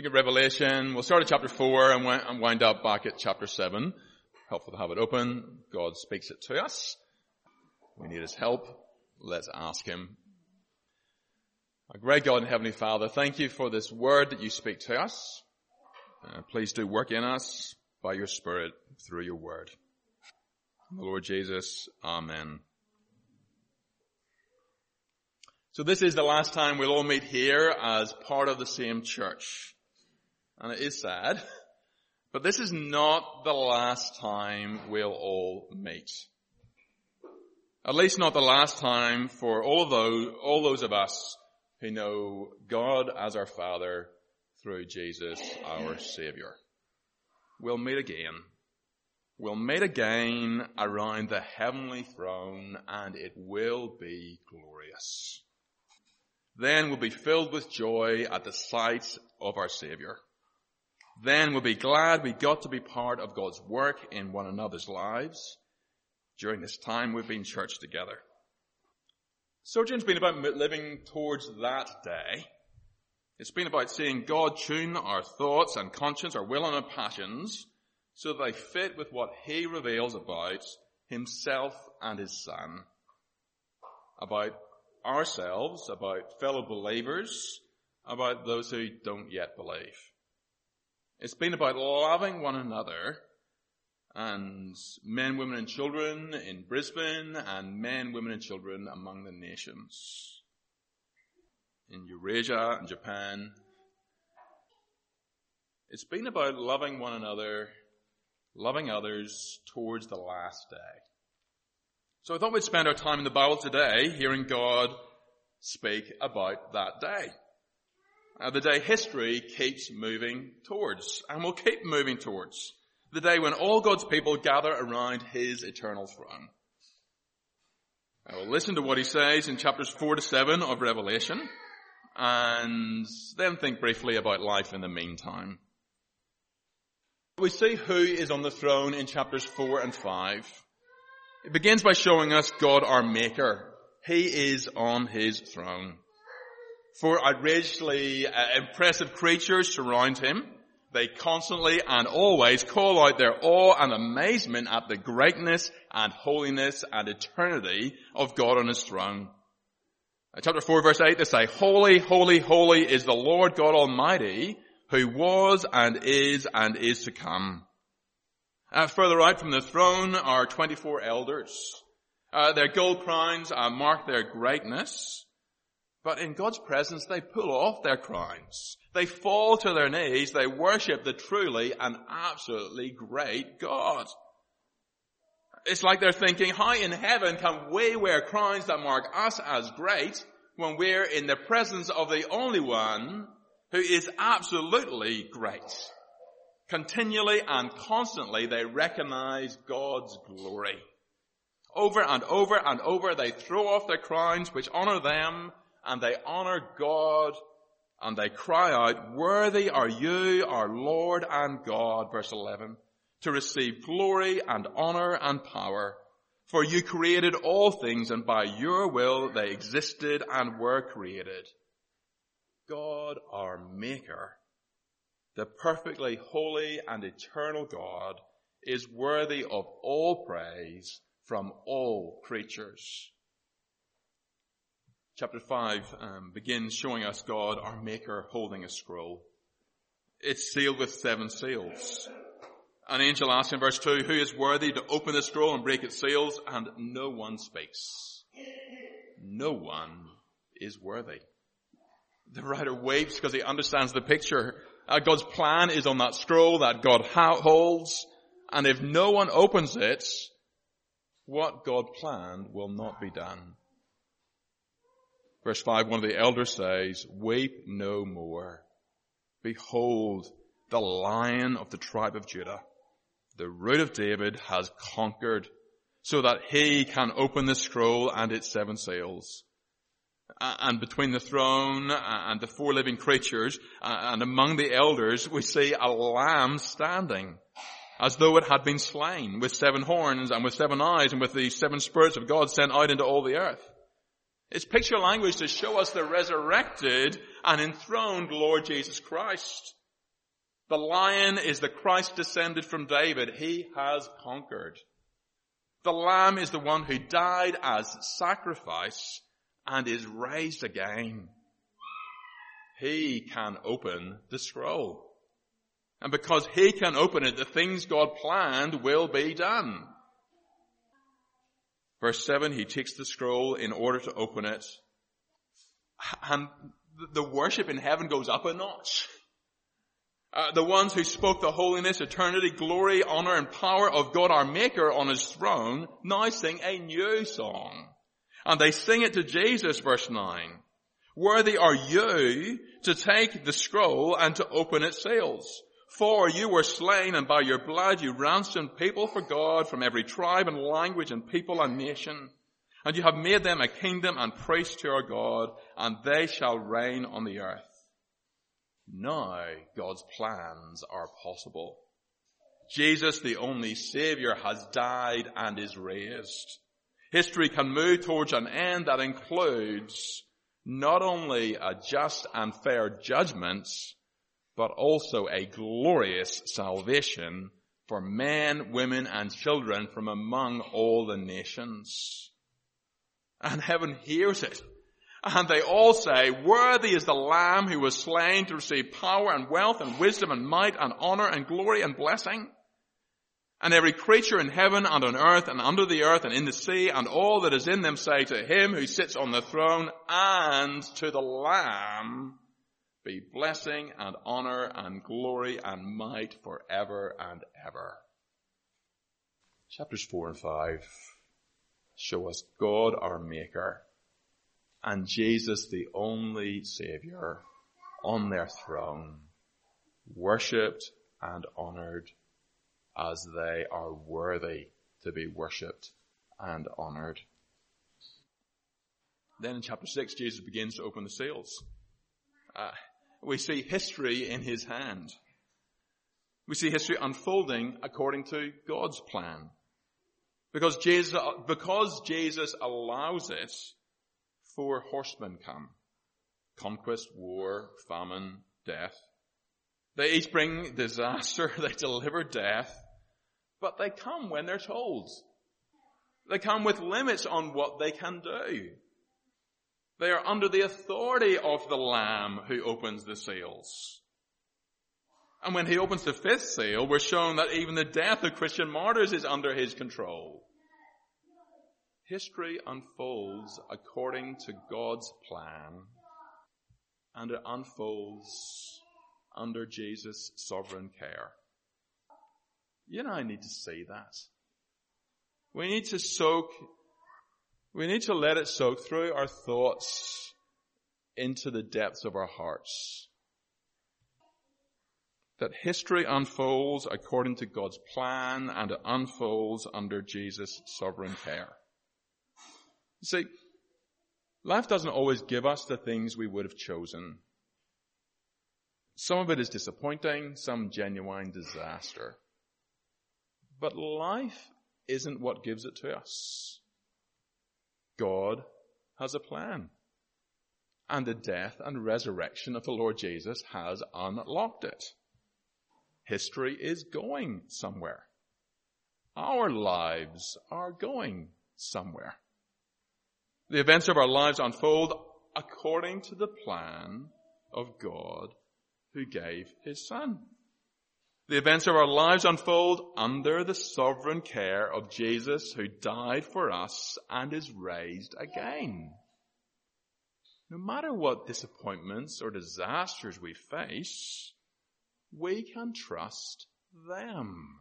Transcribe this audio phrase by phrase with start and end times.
[0.00, 0.94] Look at Revelation.
[0.94, 3.92] We'll start at chapter 4 and wind up back at chapter 7.
[4.48, 5.58] Helpful to have it open.
[5.74, 6.96] God speaks it to us.
[7.98, 8.64] We need His help.
[9.20, 10.16] Let's ask Him.
[11.90, 14.98] Our great God and Heavenly Father, thank you for this word that you speak to
[14.98, 15.42] us.
[16.26, 18.72] Uh, please do work in us by your Spirit
[19.06, 19.70] through your word.
[20.96, 22.60] The Lord Jesus, Amen.
[25.72, 29.02] So this is the last time we'll all meet here as part of the same
[29.02, 29.74] church.
[30.60, 31.42] And it is sad,
[32.32, 36.10] but this is not the last time we'll all meet.
[37.86, 41.36] At least not the last time for all of those, all those of us
[41.80, 44.08] who know God as our Father
[44.62, 46.54] through Jesus our Savior.
[47.58, 48.34] We'll meet again.
[49.38, 55.42] We'll meet again around the heavenly throne and it will be glorious.
[56.56, 60.18] Then we'll be filled with joy at the sight of our Savior.
[61.22, 64.88] Then we'll be glad we got to be part of God's work in one another's
[64.88, 65.58] lives
[66.38, 68.18] during this time we've been church together.
[69.62, 72.46] Sojourn's been about living towards that day.
[73.38, 77.66] It's been about seeing God tune our thoughts and conscience, our will and our passions,
[78.14, 80.64] so that they fit with what He reveals about
[81.08, 82.80] Himself and His Son.
[84.20, 84.52] About
[85.04, 87.60] ourselves, about fellow believers,
[88.06, 89.96] about those who don't yet believe.
[91.22, 93.18] It's been about loving one another
[94.14, 100.40] and men, women and children in Brisbane and men, women and children among the nations.
[101.90, 103.52] In Eurasia and Japan.
[105.90, 107.68] It's been about loving one another,
[108.56, 110.76] loving others towards the last day.
[112.22, 114.88] So I thought we'd spend our time in the Bible today hearing God
[115.60, 117.26] speak about that day.
[118.40, 122.72] Uh, the day history keeps moving towards and will keep moving towards.
[123.12, 126.48] The day when all God's people gather around His eternal throne.
[128.26, 131.48] I will listen to what He says in chapters 4 to 7 of Revelation
[132.16, 133.06] and
[133.36, 135.58] then think briefly about life in the meantime.
[137.38, 140.64] We see who is on the throne in chapters 4 and 5.
[141.46, 143.64] It begins by showing us God our Maker.
[144.06, 145.96] He is on His throne.
[146.98, 150.44] Four outrageously uh, impressive creatures surround Him.
[150.92, 156.84] They constantly and always call out their awe and amazement at the greatness and holiness
[156.90, 159.28] and eternity of God on His throne.
[160.36, 164.58] Uh, chapter 4 verse 8 they say, Holy, holy, holy is the Lord God Almighty,
[164.90, 167.64] who was and is and is to come.
[168.72, 171.52] Uh, further out from the throne are 24 elders.
[172.32, 175.24] Uh, their gold crowns uh, mark their greatness.
[176.02, 178.76] But in God's presence, they pull off their crowns.
[178.94, 180.32] They fall to their knees.
[180.32, 184.06] They worship the truly and absolutely great God.
[185.66, 189.70] It's like they're thinking, how in heaven can we wear crowns that mark us as
[189.72, 190.24] great
[190.56, 193.28] when we're in the presence of the only one
[193.70, 195.90] who is absolutely great?
[196.70, 200.78] Continually and constantly they recognize God's glory.
[201.76, 205.52] Over and over and over they throw off their crowns which honor them
[205.90, 207.34] and they honor God
[208.00, 212.76] and they cry out, worthy are you, our Lord and God, verse 11,
[213.22, 215.96] to receive glory and honor and power.
[216.48, 221.46] For you created all things and by your will they existed and were created.
[222.68, 224.32] God our maker
[225.36, 228.20] the perfectly holy and eternal God
[228.62, 233.10] is worthy of all praise from all creatures.
[235.20, 239.22] Chapter 5 um, begins showing us God, our Maker, holding a scroll.
[240.18, 242.08] It's sealed with seven seals.
[242.88, 245.84] An angel asks in verse 2, who is worthy to open the scroll and break
[245.84, 246.40] its seals?
[246.48, 248.24] And no one speaks.
[249.22, 250.06] No one
[250.56, 251.20] is worthy.
[252.32, 254.54] The writer weeps because he understands the picture
[254.88, 258.06] uh, God's plan is on that scroll that God holds.
[258.50, 260.02] And if no one opens it,
[261.26, 263.56] what God planned will not be done.
[265.44, 268.62] Verse 5, one of the elders says, Weep no more.
[269.42, 270.26] Behold,
[270.68, 272.60] the lion of the tribe of Judah,
[273.36, 275.48] the root of David has conquered
[276.02, 279.44] so that he can open the scroll and its seven seals
[280.40, 285.74] and between the throne and the four living creatures and among the elders we see
[285.78, 287.36] a lamb standing
[287.98, 291.34] as though it had been slain with seven horns and with seven eyes and with
[291.34, 293.62] the seven spirits of God sent out into all the earth.
[294.50, 299.74] It's picture language to show us the resurrected and enthroned Lord Jesus Christ.
[300.68, 303.34] The lion is the Christ descended from David.
[303.36, 304.76] He has conquered.
[305.84, 309.20] The lamb is the one who died as sacrifice
[309.66, 311.28] and is raised again.
[312.80, 315.14] He can open the scroll.
[316.02, 319.84] And because he can open it, the things God planned will be done.
[322.00, 324.64] Verse 7, he takes the scroll in order to open it.
[326.22, 326.48] And
[327.12, 329.06] the worship in heaven goes up a notch.
[330.32, 334.44] Uh, the ones who spoke the holiness, eternity, glory, honor, and power of God our
[334.44, 337.88] Maker on His throne now sing a new song.
[338.46, 340.50] And they sing it to Jesus, verse 9.
[341.16, 345.62] Worthy are you to take the scroll and to open its seals.
[345.98, 350.04] For you were slain and by your blood you ransomed people for God from every
[350.04, 352.30] tribe and language and people and nation.
[352.84, 356.58] And you have made them a kingdom and priests to our God, and they shall
[356.58, 357.60] reign on the earth.
[358.88, 359.44] Now
[359.76, 361.76] God's plans are possible.
[362.74, 366.58] Jesus, the only Savior, has died and is raised.
[367.10, 370.22] History can move towards an end that includes
[370.64, 373.68] not only a just and fair judgment,
[374.60, 377.50] but also a glorious salvation
[377.88, 382.30] for men, women, and children from among all the nations.
[383.40, 384.60] And heaven hears it.
[385.24, 389.48] And they all say, worthy is the lamb who was slain to receive power and
[389.48, 392.50] wealth and wisdom and might and honor and glory and blessing.
[393.62, 396.52] And every creature in heaven and on earth and under the earth and in the
[396.52, 399.88] sea and all that is in them say to him who sits on the throne
[400.10, 402.34] and to the lamb
[403.04, 407.96] be blessing and honor and glory and might forever and ever.
[409.70, 410.86] Chapters four and five
[411.96, 413.82] show us God our maker
[414.82, 417.40] and Jesus, the only Savior,
[418.02, 419.18] on their throne,
[420.14, 422.08] worshipped and honored
[422.96, 424.68] as they are worthy
[425.02, 425.90] to be worshipped
[426.38, 427.20] and honored.
[429.40, 431.62] Then in chapter 6, Jesus begins to open the seals.
[432.56, 432.70] Uh,
[433.22, 435.12] we see history in his hand.
[436.48, 439.50] We see history unfolding according to God's plan.
[440.52, 443.52] Because Jesus, because Jesus allows it,
[444.56, 445.68] four horsemen come.
[446.58, 448.94] Conquest, war, famine, death.
[449.96, 452.74] They each bring disaster, they deliver death,
[453.60, 455.08] but they come when they're told.
[456.28, 458.70] They come with limits on what they can do.
[460.00, 464.00] They are under the authority of the Lamb who opens the seals.
[465.44, 468.70] And when he opens the fifth seal, we're shown that even the death of Christian
[468.70, 470.46] martyrs is under his control.
[472.04, 475.82] History unfolds according to God's plan,
[477.14, 478.80] and it unfolds
[479.36, 481.30] under Jesus' sovereign care.
[482.88, 484.16] You and I need to see that.
[485.54, 486.50] We need to soak,
[487.72, 490.34] we need to let it soak through our thoughts
[491.16, 493.08] into the depths of our hearts.
[495.38, 501.52] That history unfolds according to God's plan and it unfolds under Jesus' sovereign care.
[503.00, 503.24] You see,
[504.44, 507.18] life doesn't always give us the things we would have chosen.
[508.96, 512.16] Some of it is disappointing, some genuine disaster.
[513.58, 514.48] But life
[514.88, 516.60] isn't what gives it to us.
[518.00, 518.42] God
[518.98, 519.68] has a plan.
[520.88, 524.82] And the death and resurrection of the Lord Jesus has unlocked it.
[526.04, 528.04] History is going somewhere.
[529.16, 532.14] Our lives are going somewhere.
[533.50, 534.94] The events of our lives unfold
[535.36, 537.06] according to the plan
[537.52, 538.30] of God
[538.94, 540.20] who gave his son.
[541.30, 546.50] The events of our lives unfold under the sovereign care of Jesus who died for
[546.50, 548.92] us and is raised again.
[550.50, 554.32] No matter what disappointments or disasters we face,
[555.16, 556.48] we can trust
[556.88, 557.60] them.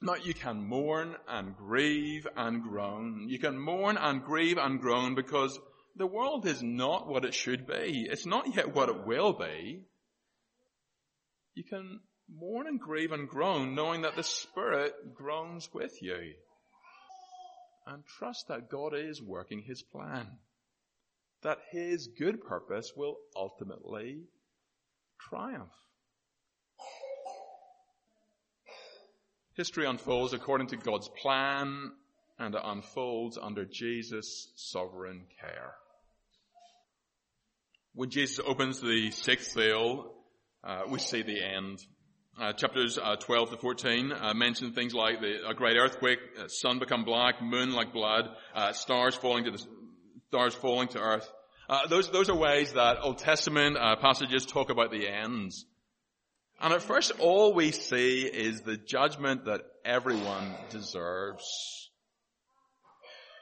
[0.00, 3.26] Now you can mourn and grieve and groan.
[3.28, 5.58] You can mourn and grieve and groan because
[5.96, 8.06] the world is not what it should be.
[8.08, 9.82] It's not yet what it will be.
[11.58, 11.98] You can
[12.32, 16.34] mourn and grieve and groan knowing that the Spirit groans with you.
[17.84, 20.28] And trust that God is working His plan.
[21.42, 24.20] That His good purpose will ultimately
[25.28, 25.72] triumph.
[29.56, 31.90] History unfolds according to God's plan
[32.38, 35.72] and it unfolds under Jesus' sovereign care.
[37.94, 40.14] When Jesus opens the sixth seal,
[40.64, 41.78] uh, we see the end.
[42.40, 46.46] Uh, chapters uh, 12 to 14 uh, mention things like the, a great earthquake, uh,
[46.46, 49.64] sun become black, moon like blood, uh, stars falling to the
[50.28, 51.28] stars falling to earth.
[51.88, 55.64] those those are ways that Old Testament passages talk about the ends.
[56.60, 61.44] And at first, all we see is the judgment that everyone deserves.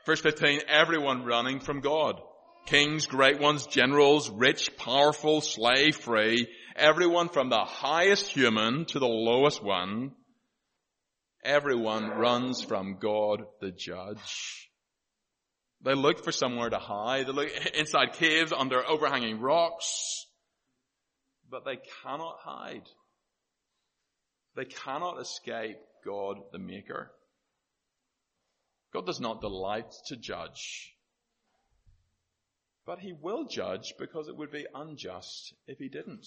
[0.05, 2.21] Verse 15, everyone running from God.
[2.67, 9.07] Kings, great ones, generals, rich, powerful, slave free, everyone from the highest human to the
[9.07, 10.11] lowest one,
[11.45, 14.69] everyone runs from God the judge.
[15.83, 17.29] They look for somewhere to hide.
[17.29, 20.27] They look inside caves under overhanging rocks,
[21.49, 22.89] but they cannot hide.
[24.57, 27.13] They cannot escape God the Maker.
[28.93, 30.96] God does not delight to judge.
[32.87, 36.27] But he will judge because it would be unjust if he didn't.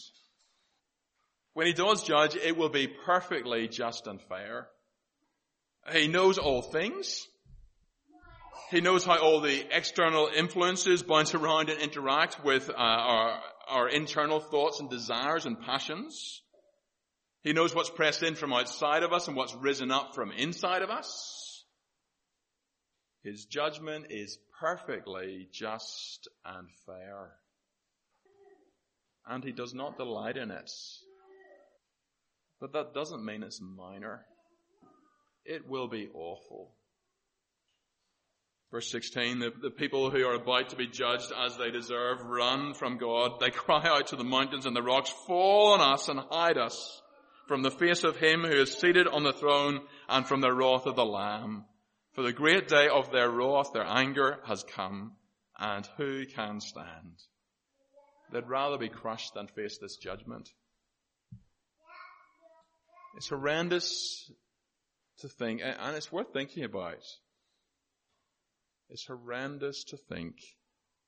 [1.53, 4.67] When he does judge, it will be perfectly just and fair.
[5.93, 7.25] He knows all things.
[8.69, 13.89] He knows how all the external influences bounce around and interact with uh, our, our
[13.89, 16.41] internal thoughts and desires and passions.
[17.41, 20.81] He knows what's pressed in from outside of us and what's risen up from inside
[20.81, 21.58] of us.
[23.23, 27.31] His judgment is perfectly just and fair.
[29.27, 30.71] And he does not delight in it.
[32.59, 34.25] But that doesn't mean it's minor.
[35.45, 36.71] It will be awful.
[38.71, 42.75] Verse 16, the, the, people who are about to be judged as they deserve run
[42.75, 43.39] from God.
[43.39, 47.01] They cry out to the mountains and the rocks, fall on us and hide us
[47.47, 50.85] from the face of him who is seated on the throne and from the wrath
[50.85, 51.65] of the Lamb.
[52.19, 55.13] For the great day of their wrath, their anger has come,
[55.57, 57.13] and who can stand?
[58.33, 60.49] They'd rather be crushed than face this judgment.
[63.15, 64.29] It's horrendous
[65.19, 67.05] to think, and it's worth thinking about.
[68.89, 70.35] It's horrendous to think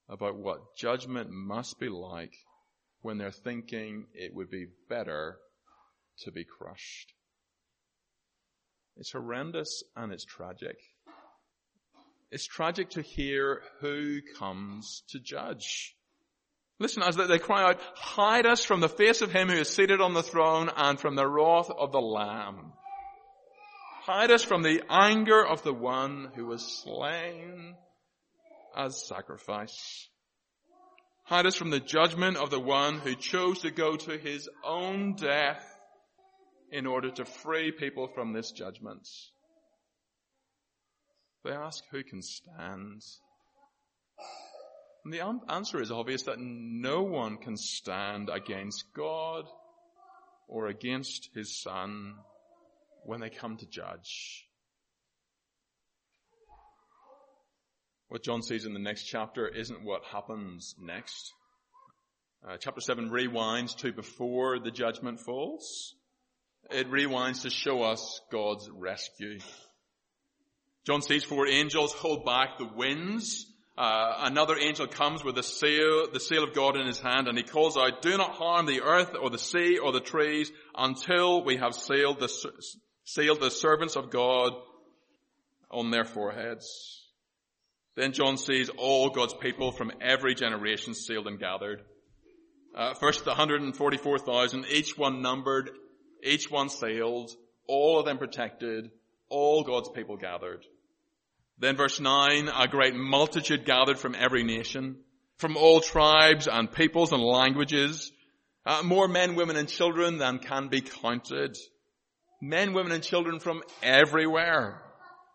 [0.08, 2.36] about what judgment must be like
[3.02, 5.40] when they're thinking it would be better
[6.20, 7.12] to be crushed.
[8.96, 10.78] It's horrendous and it's tragic.
[12.32, 15.96] It's tragic to hear who comes to judge.
[16.80, 20.02] Listen, as they cry out, hide us from the face of him who is seated
[20.02, 22.74] on the throne and from the wrath of the Lamb.
[24.04, 27.76] Hide us from the anger of the one who was slain
[28.76, 30.08] as sacrifice.
[31.24, 35.16] Hide us from the judgment of the one who chose to go to his own
[35.16, 35.64] death
[36.72, 39.08] in order to free people from this judgment.
[41.44, 43.02] They ask who can stand.
[45.04, 49.46] And the answer is obvious that no one can stand against God
[50.48, 52.16] or against his son
[53.04, 54.48] when they come to judge.
[58.10, 61.34] What John sees in the next chapter isn't what happens next.
[62.48, 65.96] Uh, chapter 7 rewinds to before the judgment falls
[66.70, 69.40] it rewinds to show us God's rescue.
[70.86, 73.46] John sees four angels hold back the winds.
[73.78, 77.38] Uh, another angel comes with the seal, the seal of God in his hand, and
[77.38, 81.44] he calls out, "Do not harm the earth or the sea or the trees until
[81.44, 82.30] we have sealed the
[83.04, 84.54] sealed the servants of God
[85.70, 87.08] on their foreheads."
[87.96, 91.84] Then John sees all God's people from every generation sealed and gathered.
[92.74, 95.72] Uh, first, the 144,000, each one numbered
[96.24, 97.32] each one sealed,
[97.68, 98.92] all of them protected,
[99.32, 100.64] all God's people gathered.
[101.58, 104.98] Then verse 9, a great multitude gathered from every nation,
[105.38, 108.12] from all tribes and peoples and languages,
[108.66, 111.58] uh, more men, women and children than can be counted.
[112.42, 114.84] Men, women and children from everywhere,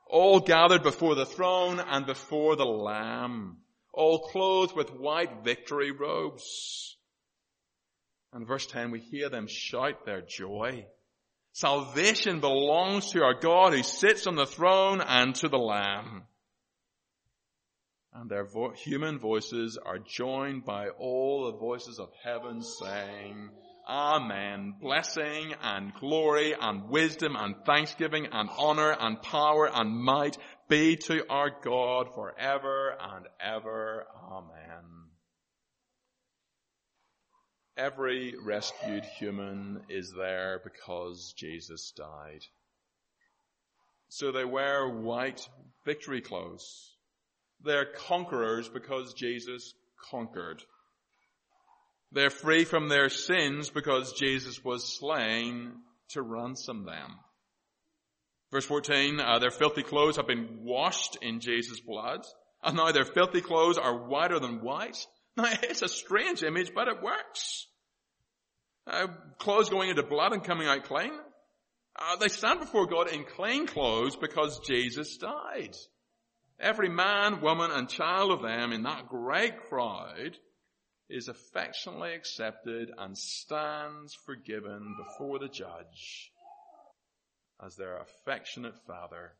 [0.08, 3.58] all gathered before the throne and before the Lamb,
[3.92, 6.86] all clothed with white victory robes
[8.36, 10.86] and verse 10, we hear them shout their joy.
[11.56, 16.24] Salvation belongs to our God who sits on the throne and to the Lamb.
[18.12, 23.48] And their vo- human voices are joined by all the voices of heaven saying,
[23.88, 24.74] Amen.
[24.82, 30.36] Blessing and glory and wisdom and thanksgiving and honor and power and might
[30.68, 34.06] be to our God forever and ever.
[34.30, 34.65] Amen.
[37.76, 42.40] Every rescued human is there because Jesus died.
[44.08, 45.46] So they wear white
[45.84, 46.94] victory clothes.
[47.62, 49.74] They're conquerors because Jesus
[50.10, 50.62] conquered.
[52.12, 55.72] They're free from their sins because Jesus was slain
[56.10, 57.16] to ransom them.
[58.50, 62.20] Verse 14, uh, their filthy clothes have been washed in Jesus' blood,
[62.62, 65.06] and now their filthy clothes are whiter than white.
[65.36, 67.66] Now, it's a strange image, but it works.
[68.86, 71.12] Uh, clothes going into blood and coming out clean.
[71.98, 75.74] Uh, they stand before God in clean clothes because Jesus died.
[76.60, 80.36] Every man, woman, and child of them in that great crowd
[81.08, 86.32] is affectionately accepted and stands forgiven before the judge
[87.64, 89.32] as their affectionate father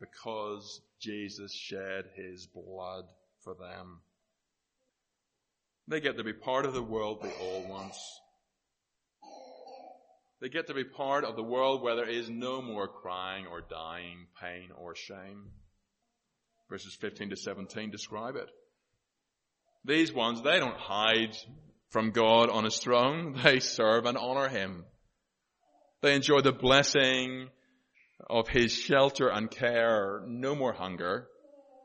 [0.00, 3.04] because Jesus shed his blood
[3.42, 4.00] for them.
[5.90, 7.96] They get to be part of the world they all want.
[10.40, 13.60] They get to be part of the world where there is no more crying or
[13.60, 15.50] dying, pain or shame.
[16.70, 18.48] Verses 15 to 17 describe it.
[19.84, 21.36] These ones, they don't hide
[21.88, 23.34] from God on his throne.
[23.42, 24.84] They serve and honor him.
[26.02, 27.48] They enjoy the blessing
[28.28, 30.22] of his shelter and care.
[30.24, 31.26] No more hunger,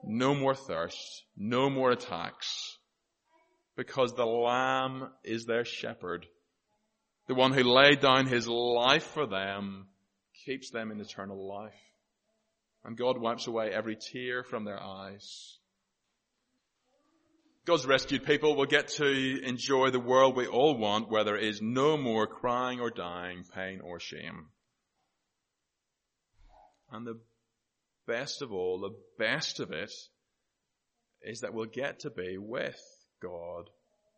[0.03, 2.74] no more thirst, no more attacks.
[3.75, 6.25] Because the Lamb is their shepherd
[7.27, 9.87] the one who laid down his life for them
[10.45, 11.73] keeps them in eternal life.
[12.83, 15.57] And God wipes away every tear from their eyes.
[17.65, 21.63] God's rescued people will get to enjoy the world we all want where there is
[21.63, 24.49] no more crying or dying, pain or shame.
[26.91, 27.19] And the
[28.05, 29.91] best of all, the best of it,
[31.23, 32.79] is that we'll get to be with
[33.25, 33.69] God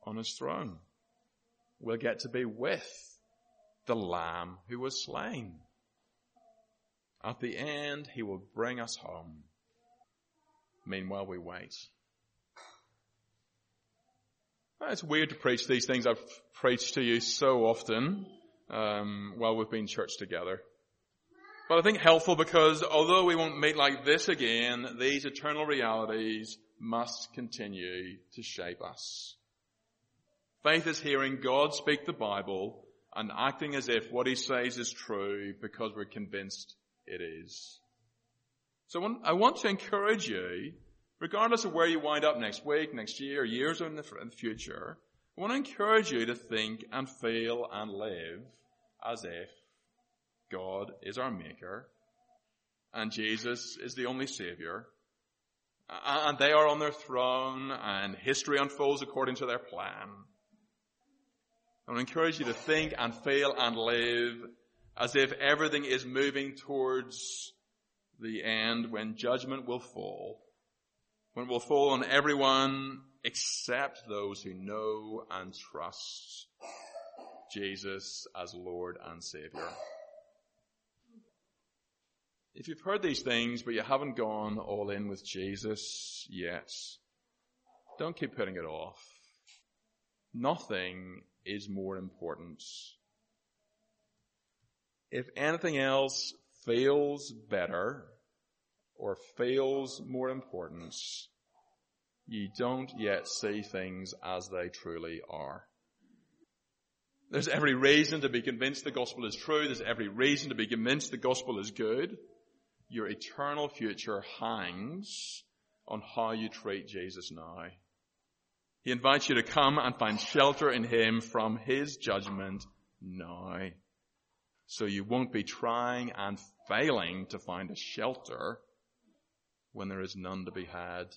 [0.06, 0.78] on His throne
[1.80, 2.88] we'll get to be with
[3.86, 5.56] the Lamb who was slain.
[7.24, 9.44] At the end, he will bring us home.
[10.86, 11.76] Meanwhile, we wait.
[14.90, 16.06] It's weird to preach these things.
[16.06, 16.22] I've
[16.54, 18.26] preached to you so often
[18.70, 20.62] um, while we've been church together.
[21.68, 26.58] But I think helpful because although we won't meet like this again, these eternal realities
[26.80, 29.36] must continue to shape us.
[30.64, 32.84] Faith is hearing God speak the Bible
[33.16, 37.80] and acting as if what he says is true because we're convinced it is.
[38.88, 40.74] So I want to encourage you,
[41.20, 44.04] regardless of where you wind up next week, next year, years in the
[44.36, 44.98] future,
[45.38, 48.42] I want to encourage you to think and feel and live
[49.06, 49.50] as if
[50.52, 51.90] God is our maker
[52.94, 54.88] and Jesus is the only savior
[55.90, 60.10] Uh, and they are on their throne and history unfolds according to their plan.
[61.88, 64.34] I to encourage you to think and feel and live
[64.98, 67.54] as if everything is moving towards
[68.20, 70.42] the end when judgment will fall.
[71.34, 76.48] When it will fall on everyone except those who know and trust
[77.54, 79.70] Jesus as Lord and Savior.
[82.60, 86.72] If you've heard these things but you haven't gone all in with Jesus yet,
[88.00, 88.98] don't keep putting it off.
[90.34, 92.64] Nothing is more important.
[95.12, 96.34] If anything else
[96.66, 98.06] feels better
[98.96, 100.96] or feels more important,
[102.26, 105.64] you don't yet see things as they truly are.
[107.30, 109.66] There's every reason to be convinced the gospel is true.
[109.66, 112.18] There's every reason to be convinced the gospel is good.
[112.90, 115.44] Your eternal future hangs
[115.88, 117.66] on how you treat Jesus now.
[118.82, 122.64] He invites you to come and find shelter in Him from His judgment
[123.02, 123.70] now.
[124.68, 128.60] So you won't be trying and failing to find a shelter
[129.74, 131.08] when there is none to be had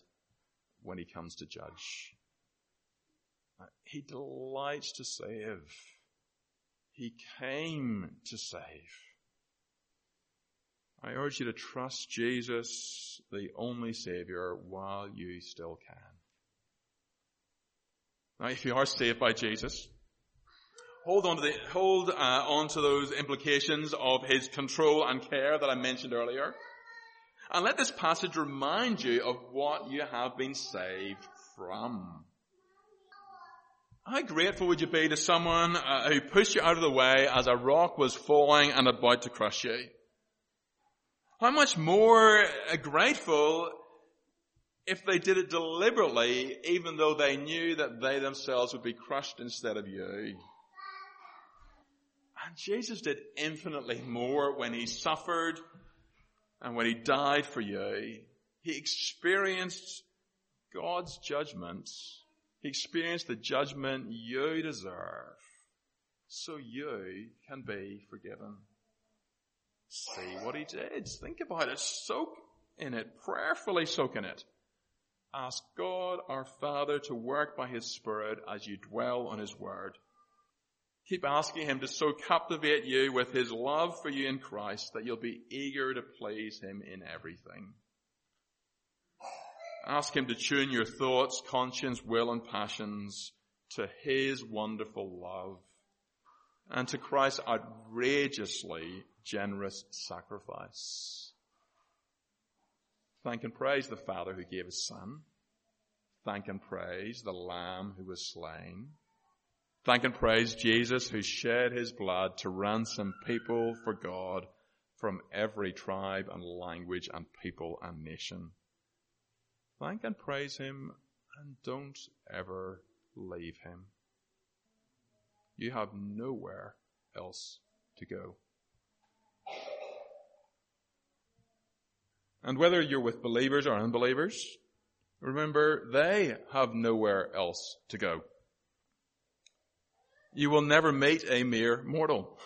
[0.83, 2.17] when He comes to judge.
[3.85, 5.63] He delights to save.
[6.93, 9.10] He came to save.
[11.03, 15.97] I urge you to trust Jesus, the only Savior, while you still can.
[18.39, 19.89] Now, if you are saved by Jesus,
[21.05, 25.59] hold on to the, hold uh, on to those implications of his control and care
[25.59, 26.55] that I mentioned earlier.
[27.53, 32.25] And let this passage remind you of what you have been saved from.
[34.05, 37.27] How grateful would you be to someone uh, who pushed you out of the way
[37.33, 39.89] as a rock was falling and about to crush you?
[41.41, 42.45] How much more
[42.83, 43.71] grateful
[44.87, 49.41] if they did it deliberately, even though they knew that they themselves would be crushed
[49.41, 50.37] instead of you.
[52.45, 55.59] And Jesus did infinitely more when he suffered
[56.61, 58.19] and when he died for you.
[58.63, 60.03] He experienced
[60.75, 61.89] God's judgment
[62.61, 65.39] He experienced the judgment you deserve
[66.29, 68.57] so you can be forgiven.
[69.91, 71.09] See what he did.
[71.21, 71.79] Think about it.
[71.81, 72.37] Soak
[72.79, 73.09] in it.
[73.25, 74.45] Prayerfully soak in it.
[75.35, 79.99] Ask God our Father to work by His Spirit as you dwell on His Word.
[81.09, 85.05] Keep asking Him to so captivate you with His love for you in Christ that
[85.05, 87.75] you'll be eager to please Him in everything.
[89.87, 93.33] Ask Him to tune your thoughts, conscience, will and passions
[93.71, 95.59] to His wonderful love
[96.71, 101.33] and to Christ's outrageously generous sacrifice.
[103.23, 105.21] Thank and praise the Father who gave his Son.
[106.25, 108.89] Thank and praise the Lamb who was slain.
[109.85, 114.47] Thank and praise Jesus who shed his blood to ransom people for God
[114.97, 118.51] from every tribe and language and people and nation.
[119.79, 120.93] Thank and praise him
[121.41, 121.99] and don't
[122.31, 122.83] ever
[123.17, 123.87] leave him.
[125.57, 126.75] You have nowhere
[127.17, 127.59] else
[127.97, 128.37] to go.
[132.43, 134.45] And whether you're with believers or unbelievers,
[135.21, 138.23] remember they have nowhere else to go.
[140.33, 142.39] You will never meet a mere mortal.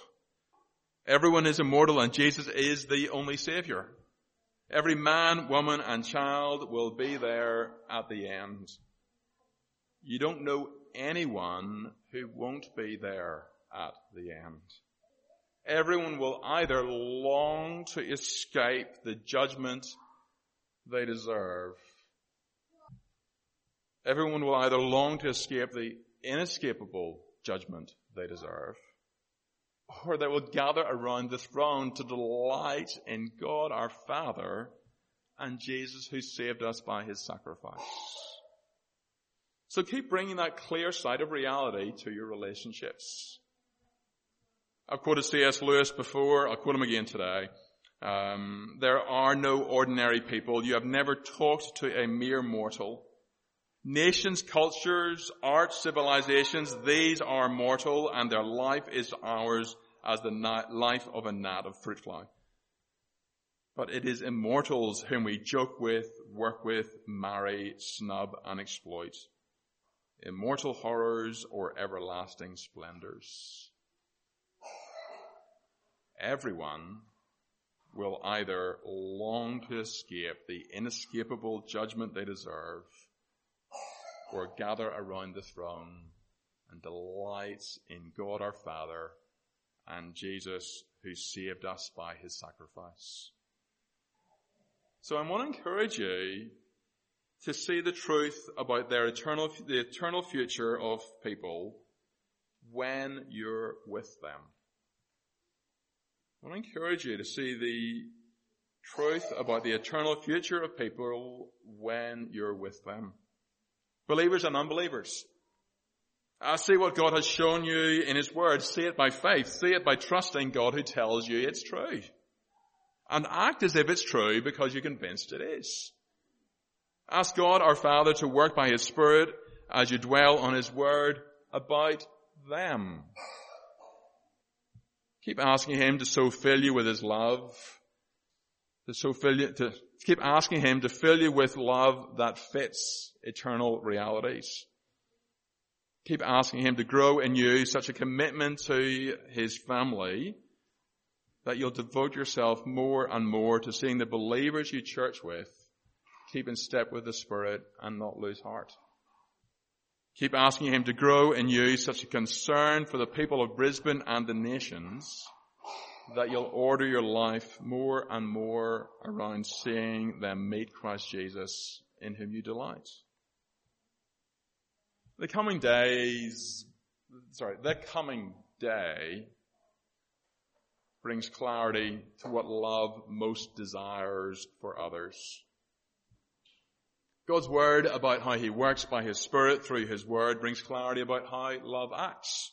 [1.07, 3.87] Everyone is immortal and Jesus is the only Savior.
[4.71, 8.69] Every man, woman and child will be there at the end.
[10.03, 14.61] You don't know anyone who won't be there at the end.
[15.67, 19.87] Everyone will either long to escape the judgment
[20.91, 21.73] they deserve.
[24.05, 28.77] Everyone will either long to escape the inescapable judgment they deserve,
[30.05, 34.69] or they will gather around the throne to delight in God our Father
[35.39, 37.81] and Jesus who saved us by his sacrifice.
[39.69, 43.41] So keep bringing that clear sight of reality to your relationships.
[44.89, 45.63] I've quoted C.S.
[45.63, 46.49] Lewis before.
[46.49, 47.49] I'll quote him again today.
[48.03, 50.65] Um, there are no ordinary people.
[50.65, 53.03] You have never talked to a mere mortal.
[53.83, 59.75] Nations, cultures, arts, civilizations, these are mortal and their life is ours
[60.07, 60.31] as the
[60.71, 62.25] life of a gnat of fruit fly.
[63.77, 69.15] But it is immortals whom we joke with, work with, marry, snub and exploit
[70.25, 73.71] immortal horrors or everlasting splendors.
[76.21, 77.01] Everyone
[77.95, 82.83] will either long to escape the inescapable judgment they deserve
[84.33, 86.11] or gather around the throne
[86.71, 89.11] and delight in God our Father
[89.87, 93.31] and Jesus who saved us by his sacrifice.
[95.03, 96.51] So I want to encourage you
[97.45, 101.77] to see the truth about their eternal, the eternal future of people
[102.73, 104.41] when you're with them.
[106.45, 108.03] I want to encourage you to see the
[108.95, 113.15] truth about the eternal future of people when you're with them.
[114.09, 115.25] Believers and unbelievers.
[116.43, 118.61] I see what God has shown you in His Word.
[118.61, 119.47] See it by faith.
[119.47, 122.03] See it by trusting God who tells you it's true.
[123.09, 125.93] And act as if it's true because you're convinced it is.
[127.11, 129.31] Ask God our Father to work by His Spirit
[129.71, 131.21] as you dwell on His Word
[131.55, 132.05] about
[132.51, 133.05] them.
[135.25, 137.57] Keep asking Him to so fill you with His love,
[138.87, 139.73] to so fill you, to
[140.05, 144.67] keep asking Him to fill you with love that fits eternal realities.
[146.07, 150.35] Keep asking Him to grow in you such a commitment to His family
[151.45, 155.49] that you'll devote yourself more and more to seeing the believers you church with
[156.35, 158.73] keep in step with the Spirit and not lose heart.
[160.19, 164.03] Keep asking Him to grow in you such a concern for the people of Brisbane
[164.07, 165.27] and the nations
[166.15, 172.15] that you'll order your life more and more around seeing them meet Christ Jesus in
[172.15, 172.89] whom you delight.
[175.19, 176.65] The coming days,
[177.33, 179.27] sorry, the coming day
[181.03, 185.43] brings clarity to what love most desires for others.
[187.27, 191.27] God's word about how he works by his spirit through his word brings clarity about
[191.31, 192.53] how love acts.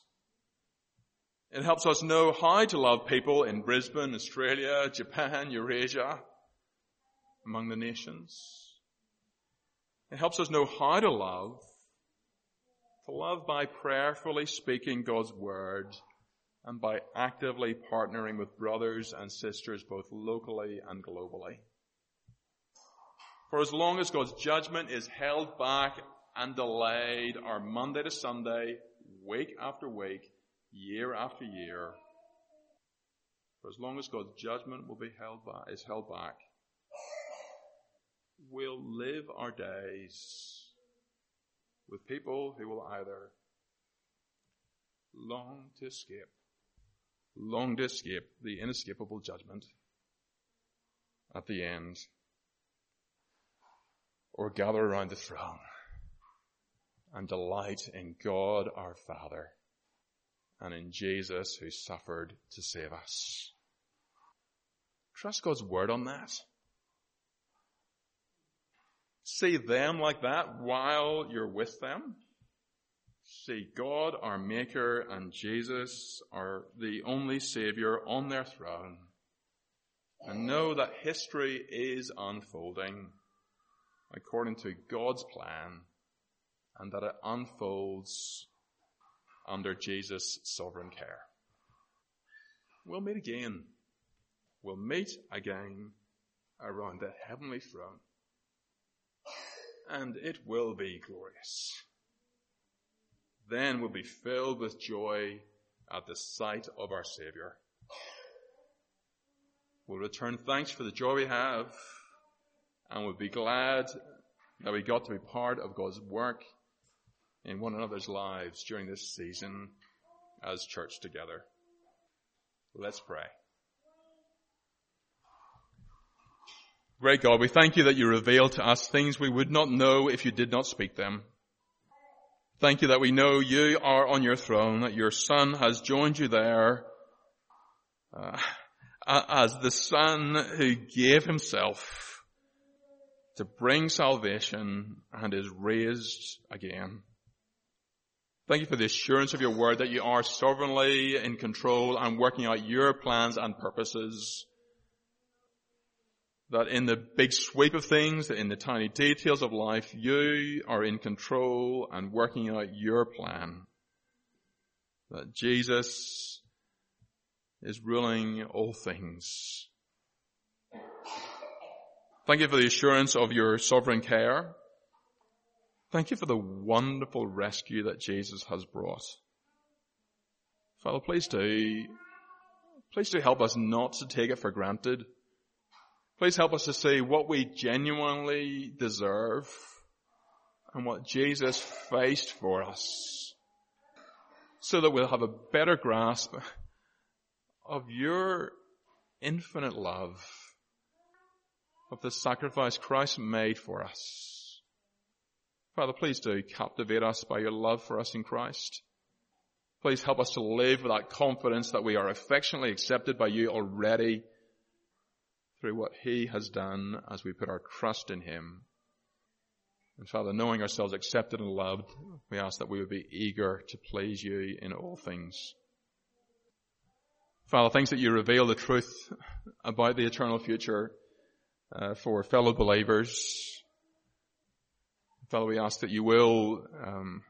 [1.51, 6.19] It helps us know how to love people in Brisbane, Australia, Japan, Eurasia,
[7.45, 8.71] among the nations.
[10.09, 11.59] It helps us know how to love,
[13.07, 15.93] to love by prayerfully speaking God's word
[16.63, 21.57] and by actively partnering with brothers and sisters both locally and globally.
[23.51, 25.97] For as long as God's judgment is held back
[26.37, 28.77] and delayed our Monday to Sunday,
[29.27, 30.21] week after week,
[30.71, 31.89] year after year.
[33.61, 36.35] For as long as God's judgment will be held back, is held back,
[38.49, 40.63] we'll live our days
[41.89, 43.31] with people who will either
[45.13, 46.31] long to escape,
[47.35, 49.65] long to escape the inescapable judgment
[51.35, 51.97] at the end,
[54.33, 55.59] or gather around the throne
[57.13, 59.49] and delight in God our Father
[60.59, 63.51] and in Jesus who suffered to save us.
[65.15, 66.31] Trust God's word on that.
[69.23, 72.15] See them like that while you're with them.
[73.23, 78.97] See God, our Maker, and Jesus, our the only Savior, on their throne.
[80.21, 83.09] And know that history is unfolding
[84.15, 85.81] according to God's plan
[86.79, 88.47] and that it unfolds
[89.47, 91.19] under Jesus' sovereign care.
[92.85, 93.63] We'll meet again.
[94.63, 95.91] We'll meet again
[96.61, 97.99] around the heavenly throne.
[99.89, 101.73] And it will be glorious.
[103.49, 105.41] Then we'll be filled with joy
[105.93, 107.57] at the sight of our Savior.
[109.87, 111.75] We'll return thanks for the joy we have
[112.91, 113.85] and we'll be glad
[114.63, 116.43] that we got to be part of God's work
[117.45, 119.69] in one another's lives during this season
[120.43, 121.43] as church together.
[122.75, 123.23] Let's pray.
[126.99, 130.07] Great God, we thank you that you reveal to us things we would not know
[130.07, 131.23] if you did not speak them.
[132.59, 136.19] Thank you that we know you are on your throne, that your son has joined
[136.19, 136.85] you there
[138.15, 138.37] uh,
[139.07, 142.10] as the son who gave himself
[143.41, 147.01] to bring salvation and is raised again.
[148.47, 152.19] Thank you for the assurance of your word that you are sovereignly in control and
[152.19, 154.45] working out your plans and purposes.
[156.51, 160.83] That in the big sweep of things, in the tiny details of life, you are
[160.83, 163.61] in control and working out your plan.
[165.09, 166.41] That Jesus
[167.63, 169.67] is ruling all things.
[172.27, 174.55] Thank you for the assurance of your sovereign care
[175.91, 179.03] Thank you for the wonderful rescue that Jesus has brought.
[180.81, 181.85] Father, please do,
[182.93, 185.03] please do help us not to take it for granted.
[186.17, 189.49] Please help us to see what we genuinely deserve
[190.73, 193.33] and what Jesus faced for us
[194.61, 196.33] so that we'll have a better grasp
[197.67, 198.53] of your
[199.21, 200.23] infinite love,
[201.91, 204.61] of the sacrifice Christ made for us.
[205.75, 208.81] Father, please do captivate us by your love for us in Christ.
[209.81, 213.49] Please help us to live with that confidence that we are affectionately accepted by you
[213.49, 214.23] already
[215.59, 218.61] through what he has done as we put our trust in him.
[219.97, 221.89] And Father, knowing ourselves accepted and loved,
[222.29, 225.53] we ask that we would be eager to please you in all things.
[227.47, 228.89] Father, thanks that you reveal the truth
[229.63, 230.91] about the eternal future
[231.73, 233.61] uh, for fellow believers
[235.31, 237.23] Father, we ask that you will, um,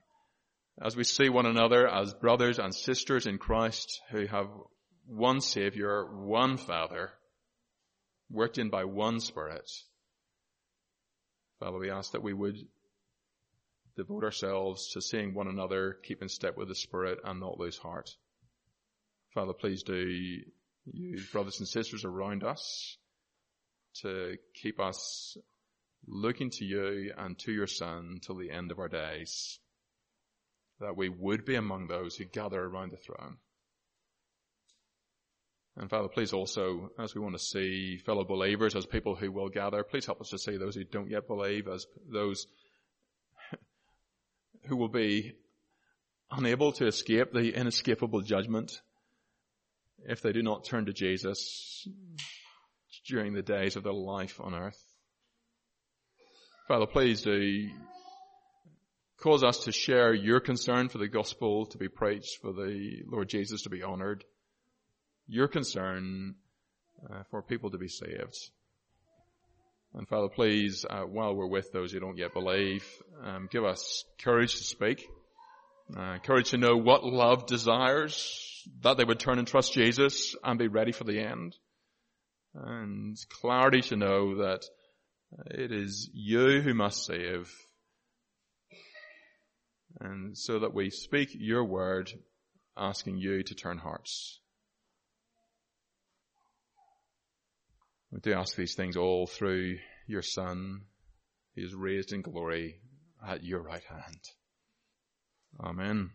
[0.81, 4.47] as we see one another as brothers and sisters in Christ who have
[5.05, 7.11] one Savior, one Father,
[8.31, 9.69] worked in by one Spirit,
[11.59, 12.57] Father, we ask that we would
[13.95, 17.77] devote ourselves to seeing one another keep in step with the Spirit and not lose
[17.77, 18.09] heart.
[19.35, 20.39] Father, please do
[20.91, 22.97] use brothers and sisters around us
[24.01, 25.37] to keep us
[26.07, 29.59] looking to you and to your Son till the end of our days,
[30.79, 33.37] that we would be among those who gather around the throne.
[35.77, 39.49] And Father, please also, as we want to see fellow believers as people who will
[39.49, 42.47] gather, please help us to see those who don't yet believe as those
[44.67, 45.33] who will be
[46.29, 48.81] unable to escape the inescapable judgment
[50.05, 51.87] if they do not turn to Jesus
[53.11, 54.81] during the days of their life on earth.
[56.67, 57.69] Father, please do
[59.19, 63.27] cause us to share your concern for the gospel to be preached, for the Lord
[63.27, 64.23] Jesus to be honored,
[65.27, 66.35] your concern
[67.09, 68.49] uh, for people to be saved.
[69.93, 72.85] And Father, please, uh, while we're with those who don't yet believe,
[73.25, 75.05] um, give us courage to speak,
[75.97, 80.57] uh, courage to know what love desires, that they would turn and trust Jesus and
[80.57, 81.57] be ready for the end,
[82.53, 84.65] and clarity to know that
[85.51, 87.51] it is you who must save,
[89.99, 92.11] and so that we speak your word,
[92.77, 94.39] asking you to turn hearts.
[98.11, 100.81] We do ask these things all through your Son,
[101.55, 102.81] who is raised in glory
[103.25, 104.19] at your right hand.
[105.59, 106.11] Amen.